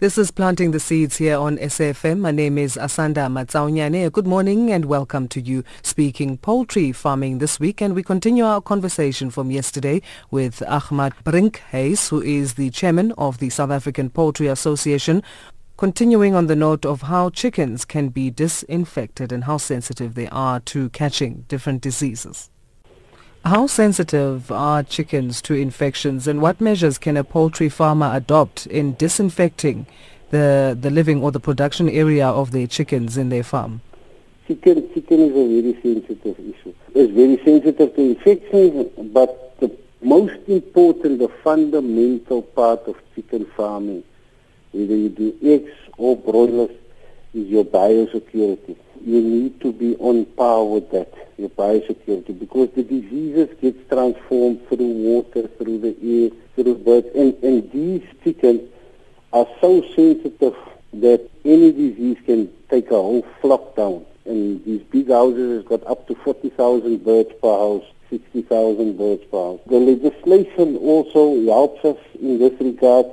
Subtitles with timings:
[0.00, 2.20] This is Planting the Seeds here on SAFM.
[2.20, 4.10] My name is Asanda Matsaunyane.
[4.10, 7.82] Good morning and welcome to you speaking poultry farming this week.
[7.82, 10.00] And we continue our conversation from yesterday
[10.30, 15.22] with Ahmad Brinkhuis, who is the chairman of the South African Poultry Association,
[15.76, 20.60] continuing on the note of how chickens can be disinfected and how sensitive they are
[20.60, 22.48] to catching different diseases.
[23.44, 28.92] How sensitive are chickens to infections and what measures can a poultry farmer adopt in
[28.94, 29.86] disinfecting
[30.28, 33.80] the, the living or the production area of their chickens in their farm?
[34.46, 36.74] Chicken, chicken is a very sensitive issue.
[36.94, 44.04] It's very sensitive to infections, but the most important, the fundamental part of chicken farming,
[44.72, 46.76] whether you do eggs or broilers,
[47.32, 48.76] is your biosecurity.
[49.02, 51.14] You need to be on par with that,
[51.48, 57.70] biosecurity, because the diseases get transformed through water, through the air, through birds, and, and
[57.72, 58.62] these chickens
[59.32, 60.56] are so sensitive
[60.92, 64.04] that any disease can take a whole flock down.
[64.24, 69.38] And these big houses has got up to 40,000 birds per house, 60,000 birds per
[69.38, 69.60] house.
[69.66, 73.06] The legislation also helps us in this regard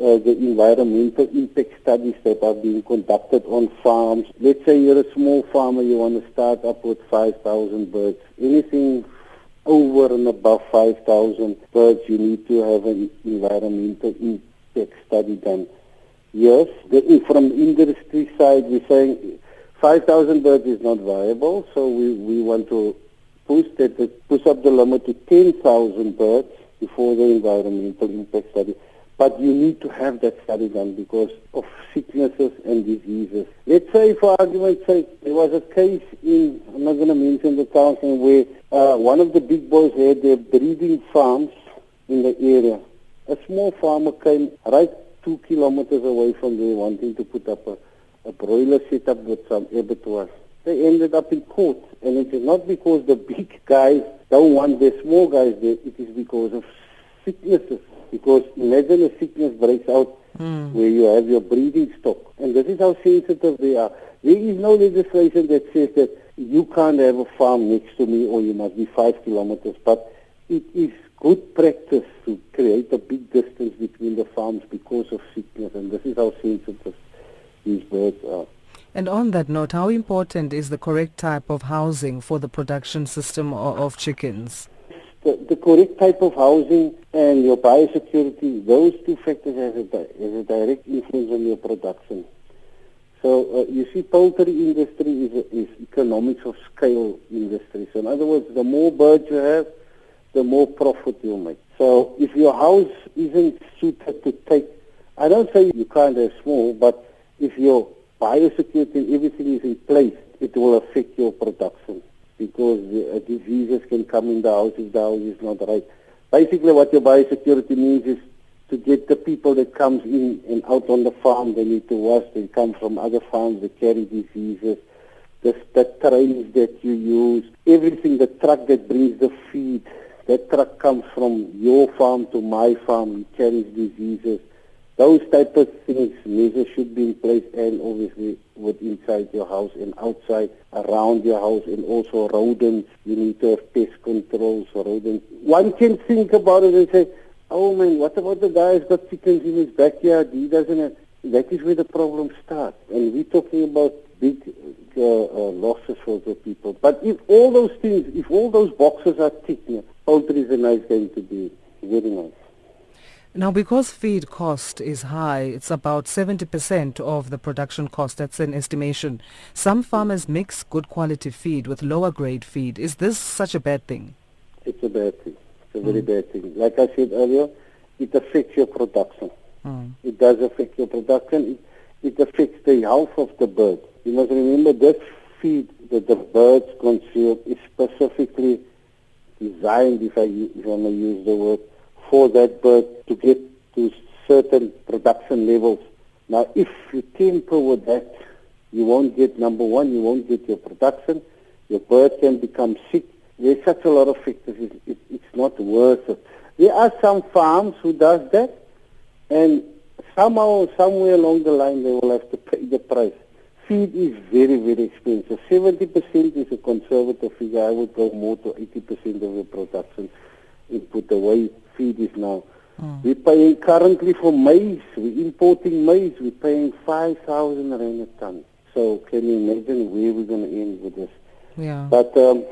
[0.00, 4.26] uh, the environmental impact studies that are being conducted on farms.
[4.40, 8.18] Let's say you're a small farmer, you want to start up with 5,000 birds.
[8.40, 9.04] Anything
[9.66, 15.66] over and above 5,000 birds, you need to have an environmental impact study done.
[16.32, 19.38] Yes, the, from the industry side, we're saying
[19.80, 22.96] 5,000 birds is not viable, so we, we want to
[23.46, 26.48] push that, push up the limit to 10,000 birds
[26.78, 28.74] before the environmental impact study.
[29.20, 33.46] But you need to have that study done because of sicknesses and diseases.
[33.66, 37.56] Let's say, for argument's sake, there was a case in, I'm not going to mention
[37.56, 41.50] the town, where uh, one of the big boys had their breeding farms
[42.08, 42.80] in the area.
[43.28, 44.90] A small farmer came right
[45.22, 47.76] two kilometers away from there wanting to put up a,
[48.24, 50.30] a broiler setup with some abattoirs.
[50.64, 54.00] They ended up in court, and it is not because the big guys
[54.30, 56.64] don't want the small guys there, it is because of
[57.26, 60.72] sicknesses because imagine a sickness breaks out mm.
[60.72, 62.18] where you have your breeding stock.
[62.38, 63.92] And this is how sensitive they are.
[64.22, 68.26] There is no legislation that says that you can't have a farm next to me
[68.26, 69.76] or you must be five kilometers.
[69.84, 70.14] But
[70.48, 75.74] it is good practice to create a big distance between the farms because of sickness.
[75.74, 76.94] And this is how sensitive
[77.64, 78.46] these birds are.
[78.94, 83.06] And on that note, how important is the correct type of housing for the production
[83.06, 84.68] system of, of chickens?
[85.22, 90.34] The, the correct type of housing and your biosecurity, those two factors have a, have
[90.34, 92.24] a direct influence on your production.
[93.20, 97.86] So uh, you see, poultry industry is, is economics of scale industry.
[97.92, 99.66] So in other words, the more birds you have,
[100.32, 101.58] the more profit you make.
[101.76, 104.66] So if your house isn't suited to take,
[105.18, 107.88] I don't say you can't have small, but if your
[108.22, 112.02] biosecurity and everything is in place, it will affect your production
[112.40, 115.84] because uh, diseases can come in the house if the house is not right.
[116.32, 118.18] Basically what your biosecurity means is
[118.70, 121.94] to get the people that comes in and out on the farm, they need to
[121.94, 124.78] wash, they come from other farms, they carry diseases,
[125.42, 129.82] the, the trains that you use, everything, the truck that brings the feed,
[130.26, 134.40] that truck comes from your farm to my farm, it carries diseases.
[135.00, 139.72] Those type of things, measures should be in place and obviously with inside your house
[139.74, 142.86] and outside around your house and also rodents.
[143.06, 145.24] You need to have pest controls for rodents.
[145.40, 147.08] One can think about it and say,
[147.50, 150.28] oh man, what about the guy who's got chickens in his backyard?
[150.34, 150.94] He doesn't have...
[151.24, 152.76] That is where the problem starts.
[152.92, 154.36] And we're talking about big
[154.98, 156.74] uh, uh, losses for the people.
[156.74, 159.70] But if all those things, if all those boxes are ticked,
[160.04, 161.50] poultry is a nice going to be
[161.82, 162.39] very nice.
[163.32, 168.18] Now, because feed cost is high, it's about 70% of the production cost.
[168.18, 169.20] That's an estimation.
[169.54, 172.76] Some farmers mix good quality feed with lower grade feed.
[172.76, 174.14] Is this such a bad thing?
[174.66, 175.36] It's a bad thing.
[175.62, 176.06] It's a very mm.
[176.06, 176.54] bad thing.
[176.56, 177.48] Like I said earlier,
[178.00, 179.30] it affects your production.
[179.64, 179.92] Mm.
[180.02, 181.52] It does affect your production.
[182.02, 183.78] It, it affects the health of the bird.
[184.04, 184.96] You must remember this
[185.40, 188.60] feed that the birds consume is specifically
[189.38, 191.60] designed, if I, if I may use the word,
[192.10, 193.38] for that bird to get
[193.76, 193.92] to
[194.26, 195.78] certain production levels.
[196.28, 198.14] Now, if you tamper with that,
[198.72, 201.22] you won't get, number one, you won't get your production.
[201.68, 203.04] Your bird can become sick.
[203.38, 204.56] There's such a lot of factors.
[204.58, 206.26] It, it, it's not worth it.
[206.58, 208.50] There are some farms who does that,
[209.30, 209.62] and
[210.14, 213.14] somehow, somewhere along the line, they will have to pay the price.
[213.66, 215.38] Feed is very, very expensive.
[215.48, 217.64] 70% is a conservative figure.
[217.64, 220.10] I would go more to 80% of the production
[220.70, 221.50] input the way
[221.80, 222.44] feed is now.
[222.80, 223.02] Mm.
[223.02, 224.82] We're paying currently for maize.
[224.96, 226.14] We're importing maize.
[226.20, 228.44] We're paying 5,000 rand a ton.
[228.74, 231.10] So can you imagine where we're going to end with this?
[231.56, 231.86] Yeah.
[231.90, 232.44] But um,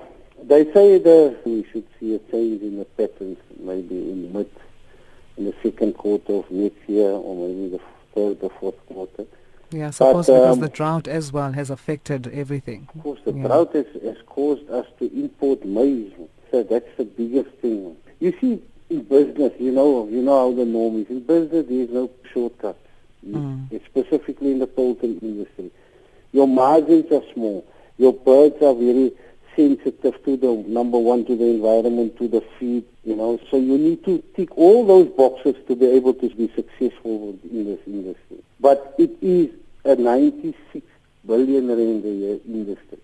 [0.43, 4.51] they say that we should see a change in the patterns maybe in mid,
[5.37, 7.81] in the second quarter of next year or maybe the
[8.15, 9.27] third or fourth quarter.
[9.71, 12.89] Yeah, I suppose but, because um, the drought as well has affected everything.
[12.95, 13.47] Of course, the yeah.
[13.47, 16.13] drought has, has caused us to import maize.
[16.51, 17.95] So that's the biggest thing.
[18.21, 21.11] You see, in business, you know, you know how the norm is.
[21.11, 22.79] In business, there is no shortcuts.
[23.27, 23.69] Mm.
[23.87, 25.71] Specifically in the poultry industry,
[26.33, 27.67] your margins are small.
[27.99, 29.13] Your birds are very
[29.57, 32.85] sensitive to the number one, to the environment, to the feed.
[33.05, 36.49] You know, so you need to tick all those boxes to be able to be
[36.55, 38.39] successful in this industry.
[38.61, 39.51] But it is
[39.85, 40.87] a 96
[41.27, 42.99] billion rand a year industry.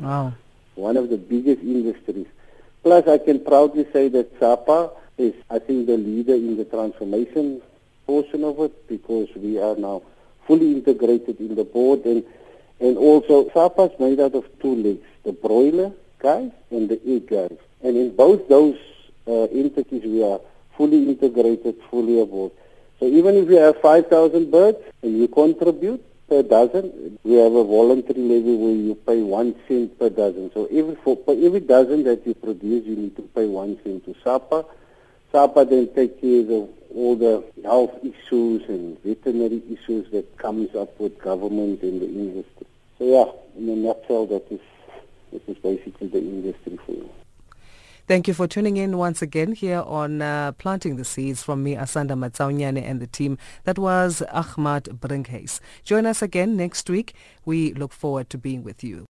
[0.00, 0.32] Wow.
[0.76, 2.26] One of the biggest industries.
[2.86, 7.60] Plus, I can proudly say that SAPA is, I think, the leader in the transformation
[8.06, 10.02] portion of it because we are now
[10.46, 12.22] fully integrated in the board and
[12.78, 15.90] and also SAPA is made out of two legs, the broiler
[16.20, 17.58] guys and the egg guys.
[17.82, 18.78] And in both those
[19.26, 20.40] uh, entities we are
[20.76, 22.52] fully integrated, fully aboard.
[23.00, 27.18] So even if you have 5,000 birds and you contribute, per dozen.
[27.22, 30.50] We have a voluntary levy where you pay one cent per dozen.
[30.52, 34.04] So every for, for every dozen that you produce, you need to pay one cent
[34.06, 34.64] to SAPA.
[35.32, 40.98] SAPA then takes care of all the health issues and veterinary issues that comes up
[40.98, 42.66] with government and the industry.
[42.98, 44.60] So yeah, in a nutshell, that is,
[45.32, 47.10] that is basically the industry for you.
[48.08, 51.74] Thank you for tuning in once again here on uh, Planting the Seeds from me,
[51.74, 53.36] Asanda Matsaunyane and the team.
[53.64, 55.58] That was Ahmad Brinkhuis.
[55.82, 57.16] Join us again next week.
[57.44, 59.04] We look forward to being with you.